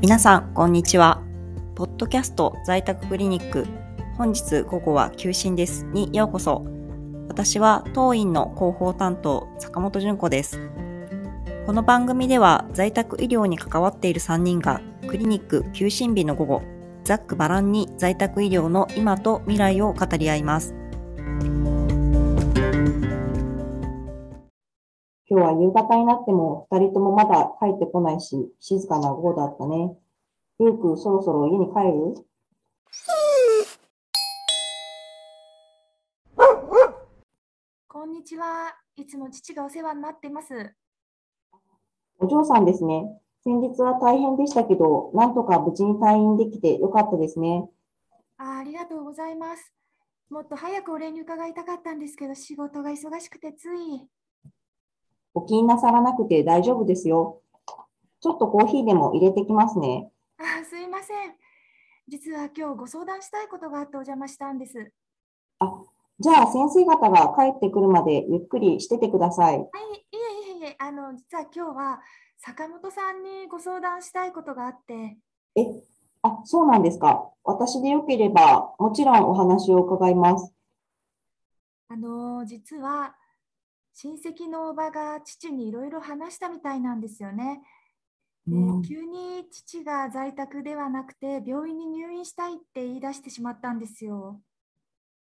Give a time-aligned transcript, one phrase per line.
[0.00, 1.22] 皆さん、こんにちは。
[1.74, 3.66] ポッドキャスト在宅クリニック、
[4.16, 6.64] 本日午後は休診ですにようこそ。
[7.28, 10.58] 私は当院の広報担当、坂本純子です。
[11.66, 16.62] この番組では在宅医療に関わっている3人がクリニック休診日の午後、
[17.04, 20.79] ざっくばらんに在宅医療の今と未来を語り合います。
[25.32, 29.96] 今日は夕方になっても二人ともまだ帰ってこないし、静かな午後だったね。
[30.58, 32.26] ルーク、そろそろ家に帰る？
[37.86, 38.74] こんにちは。
[38.96, 40.74] いつも父がお世話になってます。
[42.18, 43.04] お嬢さんですね。
[43.44, 47.70] 先日は大変でしたけど、なんとか無事に退院できてよかったですね。
[48.36, 49.72] あありがとうございます。
[50.28, 54.08] もっと早くお礼に伺いたかったんですけど、仕事が忙しくてつい。
[55.34, 57.40] お気になさらなくて大丈夫ですよ。
[58.20, 60.10] ちょっとコーヒーでも入れてきますね。
[60.38, 61.34] あすいません。
[62.08, 64.92] 実は今日ご相談したいことがあってお邪魔したんです。
[65.60, 65.72] あ、
[66.18, 69.58] じゃあ先生方が帰ってくるまでゆっくりしててください。
[69.58, 69.68] はい、い
[70.12, 72.00] えいえいえ、あの、実は今日は
[72.36, 75.18] 坂本さんにご相談したいことがあって。
[75.54, 75.66] え、
[76.22, 77.30] あ、そうなんですか。
[77.44, 80.52] 私でよければ、もちろんお話を伺います。
[81.88, 83.14] あの、実は
[83.94, 87.60] 親戚のおばが父にいろいろ話したみたいなんですよね。
[88.46, 88.56] で
[88.88, 94.40] 急に父が在宅ではなくて病院に入院したいって言い出してしまったんですよ。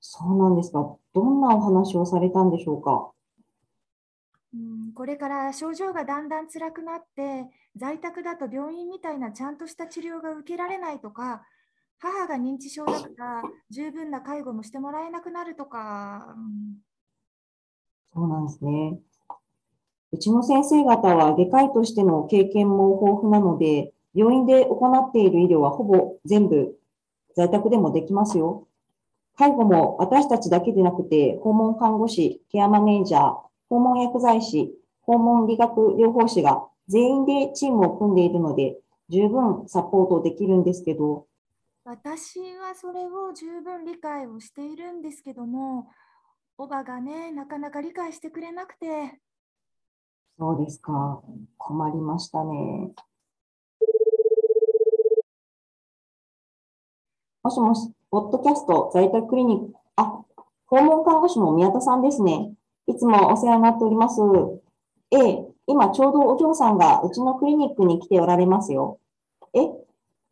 [0.01, 0.97] そうなんですか。
[1.13, 3.11] どんなお話をされたんでしょうか。
[4.55, 11.43] うん、これから症状がだんだん辛くなって在宅だと病院みたいなちゃんとした治療が受けられないとか
[11.99, 16.77] 母が認知症だから十分な介護もしてもらえなくなるとか、うん、
[18.17, 18.99] そうなんですね。
[20.11, 26.79] うちの先生方は外科医としての経験も豊富なので、病院で行っている医療はほぼ全部
[27.37, 28.67] 在宅でもできますよ。
[29.37, 33.35] 介護も私たちだけでなくて、訪問看護師、ケアマネージャー、
[33.69, 38.79] 訪問薬剤師、訪問理学療法士が全員でチームを組んでいるので、
[39.11, 41.27] 十分サポートできるんですけど。
[41.85, 45.89] 私はそれを十分理解をしているんですけども、
[46.59, 49.21] おばがね、なかなか理解してくれなくて。
[50.39, 51.23] そうですか。
[51.59, 52.93] 困りましたね。
[57.43, 60.25] もしもし、ポッドキャスト在宅クリニック、あ、
[60.67, 62.55] 訪問看護師の宮田さんですね。
[62.87, 64.23] いつもお世話になっております。
[65.11, 68.99] ええ、今ちょうどお嬢さんがうちのクリニックに来ておられますよ。
[69.53, 69.61] え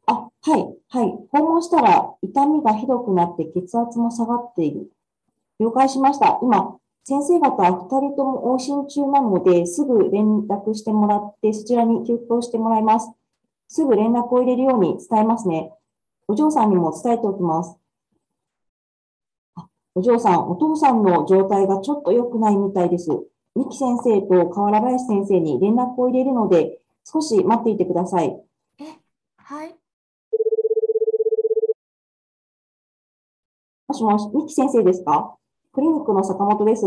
[0.06, 1.28] あ、はい、はい。
[1.32, 4.90] 訪問したら痛みがひどくなって血圧も下がっている。
[5.58, 6.38] 了解しました。
[6.42, 13.10] 今、先生方2人とも往診中なので、すぐ連絡してもらって、そちらに休憩してもらいます。
[13.68, 15.72] すぐ連絡を入れるように伝えますね。
[16.28, 17.78] お嬢さんにも伝えておきます。
[19.94, 23.10] お嬢さん、お父さんの状態がちょっと良くないみたいです。
[23.54, 28.42] 三木先生と河原林先生に連絡を入れるので、少し待っていてください。
[28.80, 28.84] え、
[29.36, 29.76] はい。
[33.86, 35.36] もしもし、三木先生ですか？
[35.74, 36.86] クリニックの坂本です。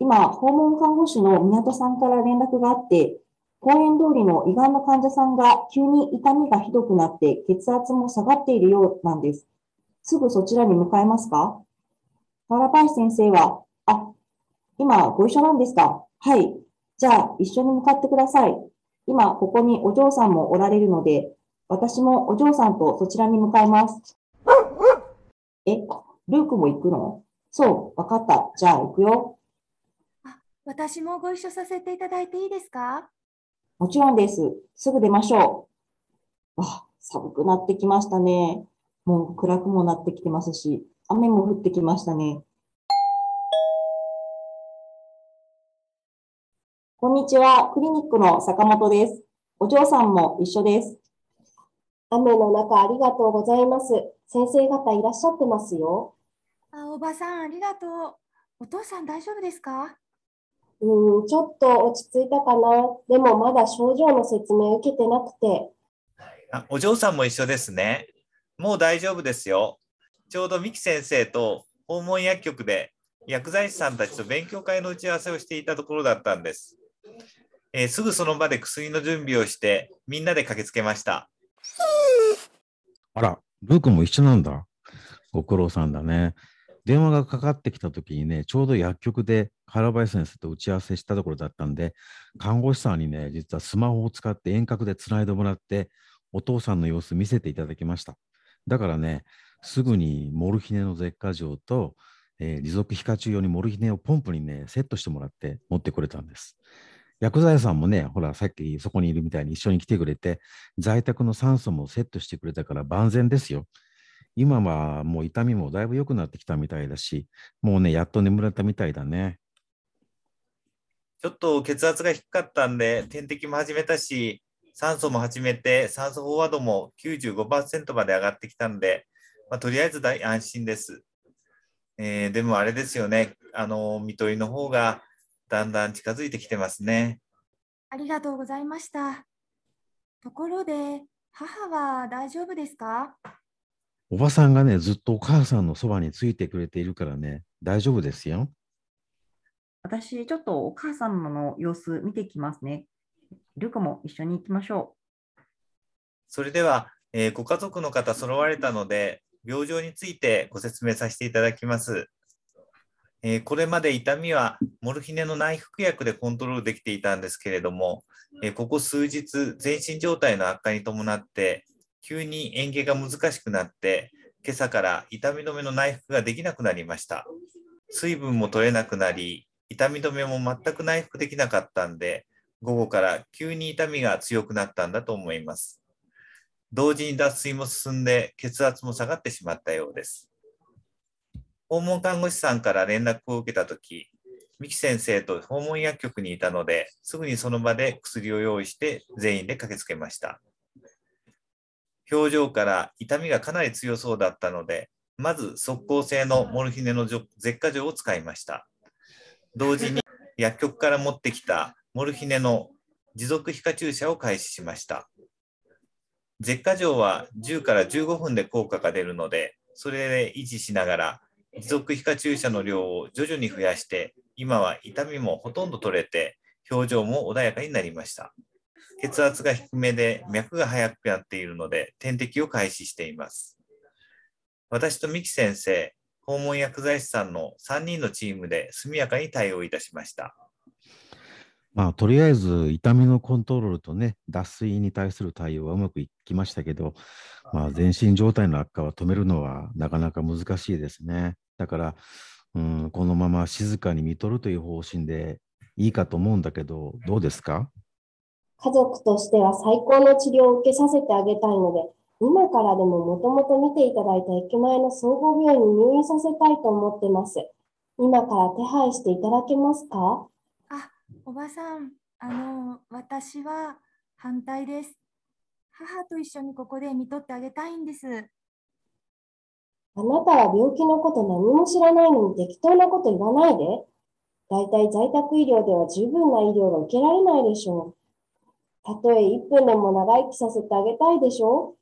[0.00, 3.20] 今、訪問看護師の港さんから連絡があって、
[3.60, 9.46] 公園通りの胃がんの患者さんが急に痛みがひどくなって血圧も下がっているようなんです。
[10.02, 11.62] すぐそちらに向かえますか？
[12.48, 14.10] 原林先生は、あ、
[14.76, 16.52] 今ご一緒なんですかはい。
[16.98, 18.56] じゃあ一緒に向かってください。
[19.06, 21.32] 今ここにお嬢さんもおられるので、
[21.68, 24.16] 私もお嬢さんとそちらに向かいます。
[25.64, 25.76] え、
[26.26, 27.22] ルークも行くの？
[27.58, 28.52] そう、わかった。
[28.58, 29.38] じゃあ行くよ。
[30.24, 30.36] あ、
[30.66, 33.08] 私もご一緒させていただいていいですか？
[33.78, 34.54] もちろんです。
[34.74, 35.66] すぐ出ましょ
[36.58, 36.60] う。
[36.60, 38.66] あ、寒くなってきましたね。
[39.06, 42.42] もう暗くもなってきてますし、雨も降ってきましたね。
[46.98, 47.70] こんにちは。
[47.72, 49.22] クリニックの坂本です。
[49.58, 50.98] お嬢さんも一緒です。
[52.10, 53.94] 雨の中ありがとうございます。
[54.26, 56.12] 先生方いらっしゃってますよ。
[56.78, 57.90] あ、おばさん、ありがとう。
[58.60, 59.96] お父さん大丈夫ですか？
[60.82, 62.70] うん、ちょっと落ち着いたかな。
[63.08, 65.72] でもまだ症状の説明受けてなくて。
[66.52, 68.08] あお嬢さんも一緒ですね。
[68.58, 69.78] もう大丈夫ですよ。
[70.28, 72.92] ちょうど三木先生と訪問薬局で
[73.26, 76.76] 薬剤師さんたちと勉強会の打ち合わせをしていたところだったんです。
[77.72, 81.30] えー、すぐその場で薬の準備をしてみんなで駆けつけました。
[83.14, 84.66] あら、ルークも一緒なんだ。
[85.32, 86.34] ご苦労さんだね。
[86.86, 91.94] 電話がかかってきた時にね、ちょうど薬局で原林先生と打ち合わせしたところだったんで、
[92.38, 95.90] 看護師さんにね、実はスマホを使って遠隔でつないでもらって、
[96.32, 98.16] お父さんの様子見せていただきました。
[98.68, 99.24] だからね、
[99.62, 101.96] すぐにモルヒネの舌下錠と、
[102.38, 106.56] えー、持続皮下中用にモルヒネをポンプにね、セットしてもらって持ってくれたんです。
[107.18, 110.38] 薬剤師さんもね、ほら、さっきそこにいるみたいに一緒に来てくれて、
[110.78, 113.66] 在宅の酸素もセットしてくれたから万全ですよ。
[114.36, 117.26] 今はもう痛みもだいぶ良くなってきたみたいだし、
[117.62, 119.38] もうね、やっと眠れたみたいだね。
[121.22, 124.42] ちょっと血圧が低かったんで、点滴も始めたし、
[124.74, 129.06] 酸素も始めて、酸素飽和度も95%まで上がってきたんで、
[129.50, 131.02] まあ、とりあえず大安心です。
[131.96, 135.02] えー、でもあれですよね、あの、看取りの方が
[135.48, 137.20] だんだん近づいてきてますね。
[137.88, 139.24] ありがとうございました。
[140.20, 143.16] ところで、母は大丈夫ですか？
[144.08, 148.48] おばさんがね、ずっとお母さんのそばについてくれているからね、大丈夫ですよ。
[149.82, 152.86] 私、ちょっとお母様の様子見てきますね。
[153.56, 154.94] ルカも一緒に行きましょ
[155.38, 155.42] う。
[156.28, 162.08] それでは、えー、ご家族の方揃われたので、病状についてご説明させていただきます。
[163.22, 168.04] えー、これまで痛みはモルヒネの内服薬でコントロールできていたんですけれども、
[168.44, 171.64] えー、ここ数日、全身状態の悪化に伴って、
[172.08, 174.12] 急に嚥下が難しくなって、
[174.44, 177.26] 今朝から痛み止めの内服ができなくなりました。
[177.90, 182.24] 水分も取れなくなり、痛み止めも全く内服できなかったんで、
[182.62, 185.82] 午後から急に痛みが強くなったんだと思います。
[186.72, 190.30] 同時に脱水も進んで血圧も下がってしまったようです。
[191.68, 194.08] 訪問看護師さんから連絡を受けたとき、
[194.60, 200.40] 三木先生と訪問薬局にいたので、すぐにその場で薬を用意して全員で駆けつけました。
[202.10, 207.26] 表情から痛みがかなり強そうだったので、まず速効性のモルヒネの舌
[207.58, 208.68] 下錠を使いました。
[209.56, 210.00] 同時に
[210.36, 212.70] 薬局から持ってきたモルヒネの
[213.14, 215.08] 持続皮下注射を開始しました。
[216.40, 221.20] 舌下錠は10から15分で効果が出るので、それで維持しながら
[221.58, 226.38] 持続皮下注射の量を徐々に増やして、今は痛みもほとんど取れて、
[226.70, 228.34] 表情も穏やかになりました。
[229.00, 233.58] 血圧が低めで脈が速くなっているので、点滴を開始しています。
[234.70, 240.34] 私と三木先生、訪問薬剤師さんの3人のチームで速やかに対応いたしました。
[241.74, 246.94] まあ、とりあえず痛みのコントロールとね、脱水に対する対応はうまくいきましたけど、
[247.52, 251.34] まあ、全身状態の悪化は止めるのはなかなか難しいですね。
[251.58, 251.94] だから、
[252.54, 255.38] うん、このまま静かに見とるという方針で
[255.76, 257.70] いいかと思うんだけど、どうですか？
[258.58, 267.36] 家族としては最高の治療を受けさせてあげたいので、今からでももともと見ていただいた駅前の総合病院に入院させたいと思ってます。
[267.98, 270.26] 今から手配していただけますか？
[270.70, 270.90] あ、
[271.24, 273.76] おばさん、あの、私は
[274.16, 274.96] 反対です。
[275.72, 278.06] 母と一緒にここで見とってあげたいんです。
[278.08, 283.64] あなたは病気のこと何も知らないのに適当なこと言わないで。
[284.48, 288.05] だいたい在宅医療では十分な医療が受けられないでしょう。
[288.86, 291.76] たとえ1分でも長生きさせてあげたいでしょ？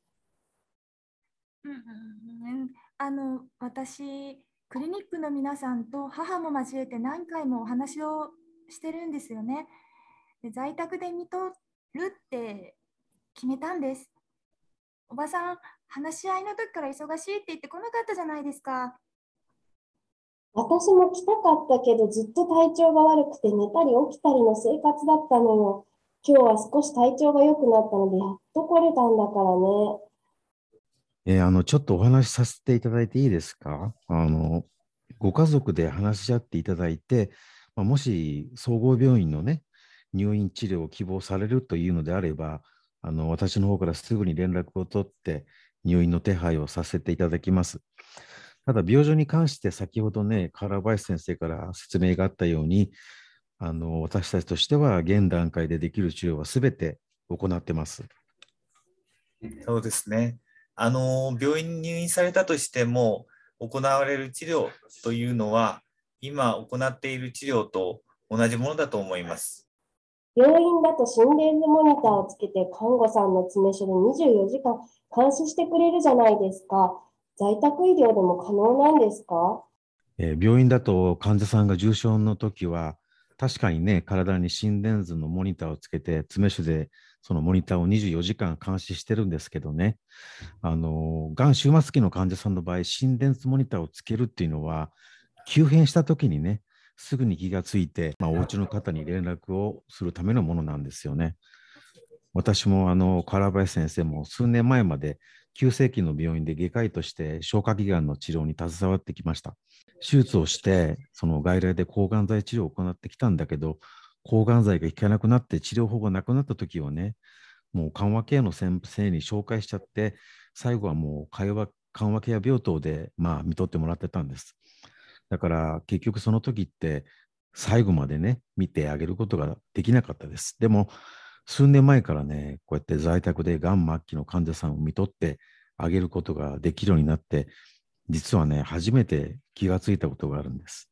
[1.63, 1.69] う。
[1.69, 8.31] うん、あの、私、クリニックの皆さんと母も交えて何回もお話を
[8.69, 9.67] してるんですよね。
[10.41, 11.53] で在宅で見とる
[12.07, 12.75] って
[13.35, 14.11] 決めたんです。
[15.09, 18.97] おばさん、話し合いの時から忙しいって言ってこなかったじゃないですか。
[20.53, 25.85] 私も来たかったけど、ずっと体調が悪くて寝たり起きたりの生活だったのよ。
[26.27, 31.37] 今日は少し体調が良くなったので、やっと来れたんだからね。
[31.37, 33.93] えー、あの、ちょっとお話しさせていただいていいですか？
[34.07, 34.65] あの、
[35.19, 37.29] ご家族で話し合っていただいて、
[37.75, 39.61] まあ、もし総合病院のね、
[40.13, 42.61] 入院治療を希望されるというのであれば、
[43.03, 45.45] あの私の方からすぐに連絡を取って
[45.83, 47.81] 入院の手配をさせていただきます。
[48.65, 52.89] ただ、病状に関して先ほどね、原林先生から説明があったように、
[53.57, 56.97] あの私たちとしては現段階でできる治療はすべて
[57.29, 58.03] 行ってます。
[59.65, 60.37] そうですね。
[60.75, 63.25] あの病院に入院されたとしても、
[63.59, 64.69] 行われる治療
[65.03, 65.81] というのは、
[66.19, 69.69] 今行っている治療と同じものだと思います。
[70.35, 74.81] 病院だと心電図モニターをつけて看護さんの詰め所で24時間
[75.15, 77.01] 監視してくれるじゃないですか。
[77.37, 79.63] 在宅医療でも可能なんですか、
[80.17, 82.97] えー、病院だと患者さんが重症の時は
[83.37, 86.89] 確かにね、体に心電図のモニターをつけて、詰め所で
[87.21, 89.97] そのモニターを24時間監視してるんですけどね、
[90.61, 94.91] あの、がん終末期の患者さんの場合、心電図モニターをつけるっていうのは、
[95.47, 96.61] 急変した時にね、
[96.97, 101.35] すぐに気がついて、まあ、お家の方に連絡をするためのものなんですよね。
[102.33, 105.17] 私もあの唐林先生も数年前まで
[105.55, 109.55] 急性期の病院で外科医として消化器がんの治療に携わってきました。
[110.01, 113.79] 手術をしてその外来で抗がん剤治療を行ってきたんだけど
[114.23, 117.15] 抗がん剤が効かなくなって治療法がなくなった時はね
[117.73, 120.15] もう緩和ケアの先生に紹介しちゃって
[120.53, 124.57] 最後はもう会話緩和ケア病棟でまあ見とってもらってたんです。
[125.29, 127.05] だから結局その時って
[127.53, 130.57] 最後までね見てあげることができなかったです。
[130.59, 130.89] でも
[131.45, 135.39] 数年前からね、こうやって在宅でがん末期の患者さんを見とって
[135.77, 137.47] あげることができるようになって、
[138.09, 140.89] 実はね、初めて気がついたことがあるんです。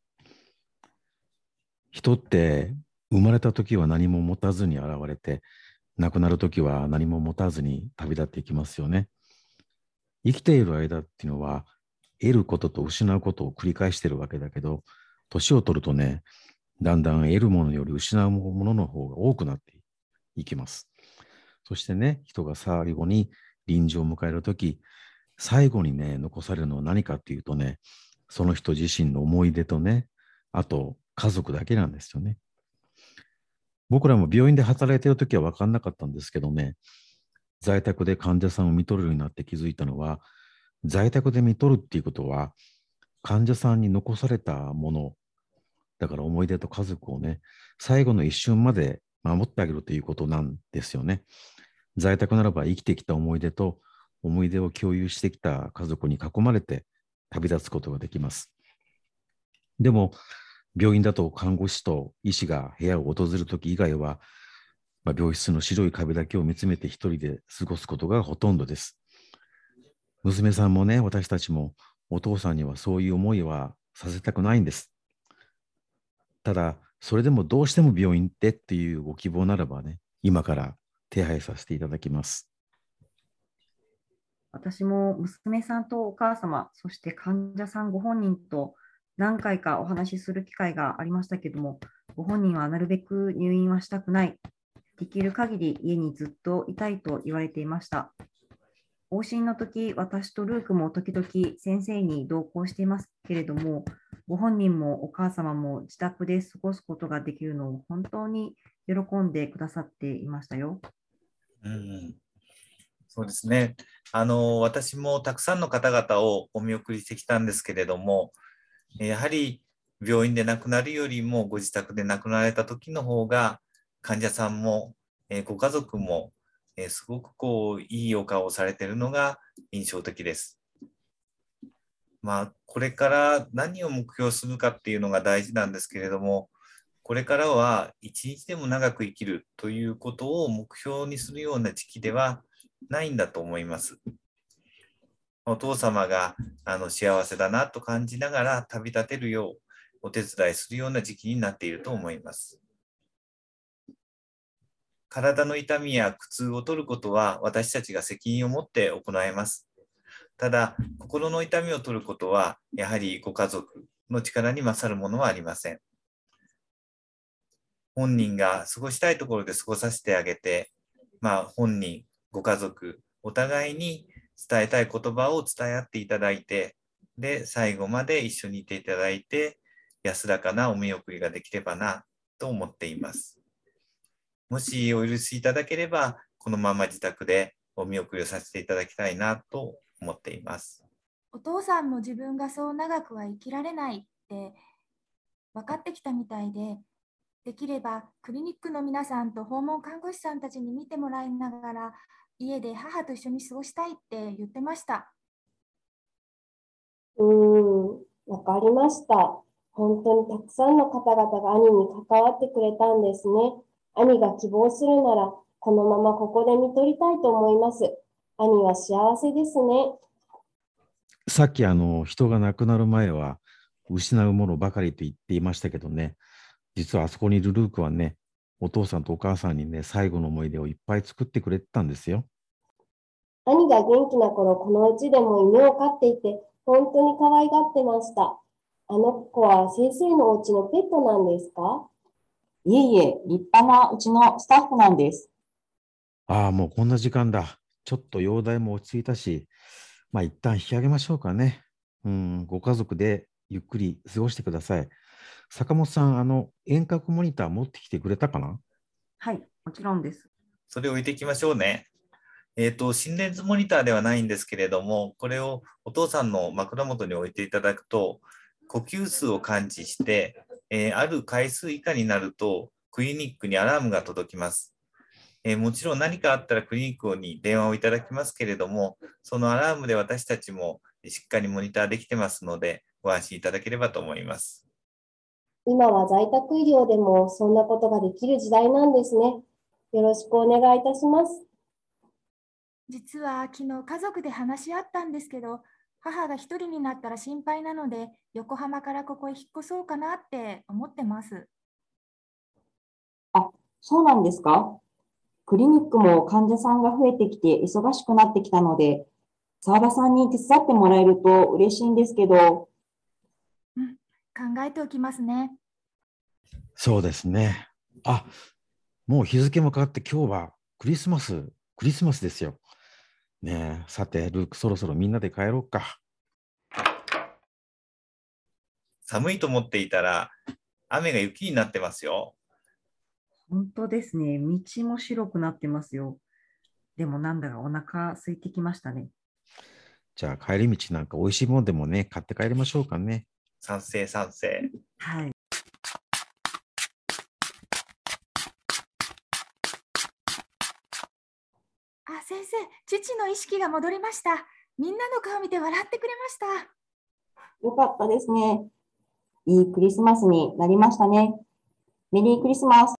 [1.91, 2.73] 人って
[3.11, 5.41] 生まれた時は何も持たずに現れて、
[5.97, 9.07] 亡くなる時は何も持たずに旅立っていきますよね。
[10.25, 11.65] 生きている間っていうのは、
[12.19, 14.83] 得ることと失うことを繰り返してるわけだけど、
[15.29, 16.23] 年を取るとね、
[16.81, 19.73] だんだん得るものより失うものの方が多くなって
[20.35, 20.89] いきます。
[21.63, 23.29] そしてね、人が最後に
[23.67, 24.79] 臨終を迎えるとき、
[25.37, 27.79] 最後にね、残されるのは何かっていうとね、
[28.29, 30.07] その人自身の思い出とね、
[30.51, 32.37] あと家族だけなんですよね。
[33.89, 36.75] 僕らも病院で働いてるときは分かんなかったんですけどね、
[37.61, 40.19] 在宅で患者さんを見とるようになって気づいたのは、
[40.83, 42.53] 在宅で見とるっていうことは、
[43.21, 45.13] 患者さんに残されたもの、
[45.99, 47.39] だから思い出と家族をね、
[47.79, 51.23] 最後の一瞬まで守ってあげるということなんですよね。
[51.97, 53.79] 在宅ならば生きてきた思い出と
[54.21, 56.85] 思い出を共有してきた家族に囲まれて
[57.29, 58.51] 旅立つことができます。
[59.79, 60.13] でも、
[60.75, 64.19] 病院だと看護師と医師が部屋を訪れるとき以外は、
[65.03, 68.97] まあ、病室の白い壁だけを見つめて一人で過ごすことがほとんどです。
[70.23, 71.73] 娘さんもね、私たちも
[72.09, 74.91] お父さんにはそういう思いはさせたくないんです。
[76.43, 80.77] ただ、それでもどうしても病院ってっていうご希望ならばね、今から
[81.09, 82.49] 手配させていただきます。
[84.53, 88.75] 私も娘さんとお母様、そして患者さんご本人と
[89.17, 91.81] 何回かお話しする機会がありましたけども、
[92.15, 94.39] ご本人はなるべく入院はしたくない、
[94.97, 98.13] できる限り家にずっといたいと言われていました。
[99.13, 101.27] 往診の時、私とルークも時々
[101.59, 103.85] 先生に同行していますけれども、
[104.27, 108.55] ご本人もお母様も自宅で過ごすことができるのを本当に
[108.87, 110.81] 喜んでくださっていましたよ。
[111.63, 112.15] うん、
[113.07, 113.75] そうですね
[114.11, 118.33] あの私もたくさんの方々をお見送りしてきたんですけれども
[118.99, 119.61] やはり
[120.05, 123.61] 病院で亡くなるよりもご自宅で亡くなられた時の方が
[124.01, 124.93] 患者さんも、
[125.29, 126.33] えご家族も、
[126.75, 129.39] えすごくこういいお顔をされてるのが
[129.71, 130.59] 印象的です。
[132.21, 136.49] まあ、これから何を目標するかっていうのが大事なんですけれども、
[137.03, 142.41] これからは一日でも長く生きるということを目標にするような時期では
[142.89, 143.99] ないんだと思います。
[145.45, 149.63] お父様があの幸せだなと感じながら旅立てるよう
[150.01, 152.62] お手伝いするような時期になっていると思います。
[155.13, 159.67] 体の痛みや苦痛を取ることは私たちが責任を持って行います。
[160.37, 165.79] ただ、心の痛みを取ることは、やはりご家族の力に勝るものはありません。
[167.93, 170.71] 本人が過ごしたいところで過ごさせてあげて、
[171.21, 174.07] まあ、本人、ご家族、お互いに
[174.49, 176.75] 伝えたい言葉を伝え合っていただいて、
[177.19, 179.59] で、最後まで一緒にいていただいて、
[180.01, 182.03] 安らかなお見送りができればな
[182.39, 183.32] と思っています。
[184.53, 190.85] もしお許しいただければ、このまま自宅でお見送りをさせていただきたいなと思っています。
[191.31, 194.53] お父さんも自分がそう長くは生きられないって
[195.55, 196.77] 分かってきたみたいで、
[197.43, 201.93] できればクリニックの皆さんと訪問看護師さんたちに見てもらいながら、
[202.37, 205.11] 家で母と一緒に過ごしたいって言ってました。
[207.17, 207.87] うーん、
[208.27, 209.41] わかりました。
[209.71, 213.33] 本当にたくさんの方々が兄に関わってくれたんですね。
[213.95, 217.83] 兄が希望するなら、このままここで見取りたいと思います。
[218.37, 219.95] 兄は幸せですね。
[221.27, 223.39] さっきあの人が亡くなる前は
[223.89, 226.15] 失うものばかりと言っていましたけどね、
[226.75, 228.17] 実はあそこにいるルークはね、
[228.59, 232.25] お父さんとお母さんにね、最後の思い出をいっぱい作ってくれてたんですよ。
[233.45, 238.39] 兄が元気な頃、このうちでも犬を飼っていて、本当に可愛がってました。
[238.89, 241.87] あの子は先生のお家のペットなんですか？
[242.65, 245.29] いえいえ、立派なうちのスタッフなんです。
[246.27, 247.59] ああ、もうこんな時間だ。
[247.83, 249.47] ちょっと容体も落ち着いたし、
[250.13, 251.63] まあ一旦引き上げましょうかね。
[252.05, 254.87] うん、ご家族でゆっくり過ごしてください。
[255.49, 258.57] 坂本さん、あの遠隔モニター持ってきてくれたかな？
[259.19, 260.29] はい、もちろんです。
[260.69, 261.87] それを置いていきましょうね。
[262.55, 268.21] えっ、と、心電図モニターではないんですけれども、これをお父さんの枕元に置いていただくと、
[268.67, 270.42] 呼吸数を感知して、
[270.75, 274.73] えーある回数以下になると、クリニックにアラームが届きます。
[275.43, 284.65] えーもちろん何かあったらクリニックに電話をいただきますけれども、そのアラームで私たちもしっかりモニターできてますので、ご安心いただければと思います。
[285.67, 289.43] 今は在宅医療でもそんなことができる時代なんですね。
[289.91, 291.45] よろしくお願いいたします。
[292.89, 295.61] 実は昨日家族で話し合ったんですけど、
[296.03, 301.47] 母が一人になったら心配なので、横浜からここへ引っ越そうかなって思ってます。
[303.79, 304.79] そうなんですか？
[305.45, 309.05] クリニックも患者さんが増えてきて忙しくなってきたので、
[309.61, 312.69] 澤田さんに手伝ってもらえると嬉しいんですけど、
[313.75, 315.51] 考えておきますね。
[316.75, 317.67] そうですね。
[318.03, 318.25] あ、
[319.05, 321.43] もう日付も変わって今日はクリスマス、
[321.75, 322.57] クリスマスですよ。
[323.43, 325.99] ねえ、さて、ルーク、そろそろみんなで帰ろうか。
[329.01, 330.31] 寒いと思っていたら、
[330.87, 332.35] 雨が雪になってますよ。
[333.49, 334.39] 本当ですね。
[334.39, 336.17] 道も白くなってますよ。
[336.95, 339.09] でもなんだかお腹空いてきましたね。
[340.15, 343.25] じゃあ帰り道なんか美味しいものでもね、買って帰りましょうかね。
[343.59, 344.71] 賛成賛成。
[344.99, 345.32] はい。
[352.05, 354.45] あ、先生、父の意識が戻りました。
[354.77, 356.45] みんなの顔見て笑ってくれました。
[357.61, 358.65] よかったですね。
[359.45, 361.33] いいクリスマスになりましたね。
[362.11, 362.95] メリークリスマス。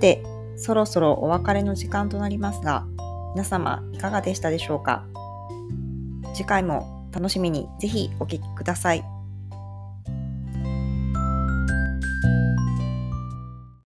[0.00, 0.22] て、
[0.56, 2.86] そろそろお別れの時間となりますが、
[3.34, 5.04] 皆様いかがでしたでしょうか？
[6.34, 9.04] 次回も楽しみにぜひお聴きください。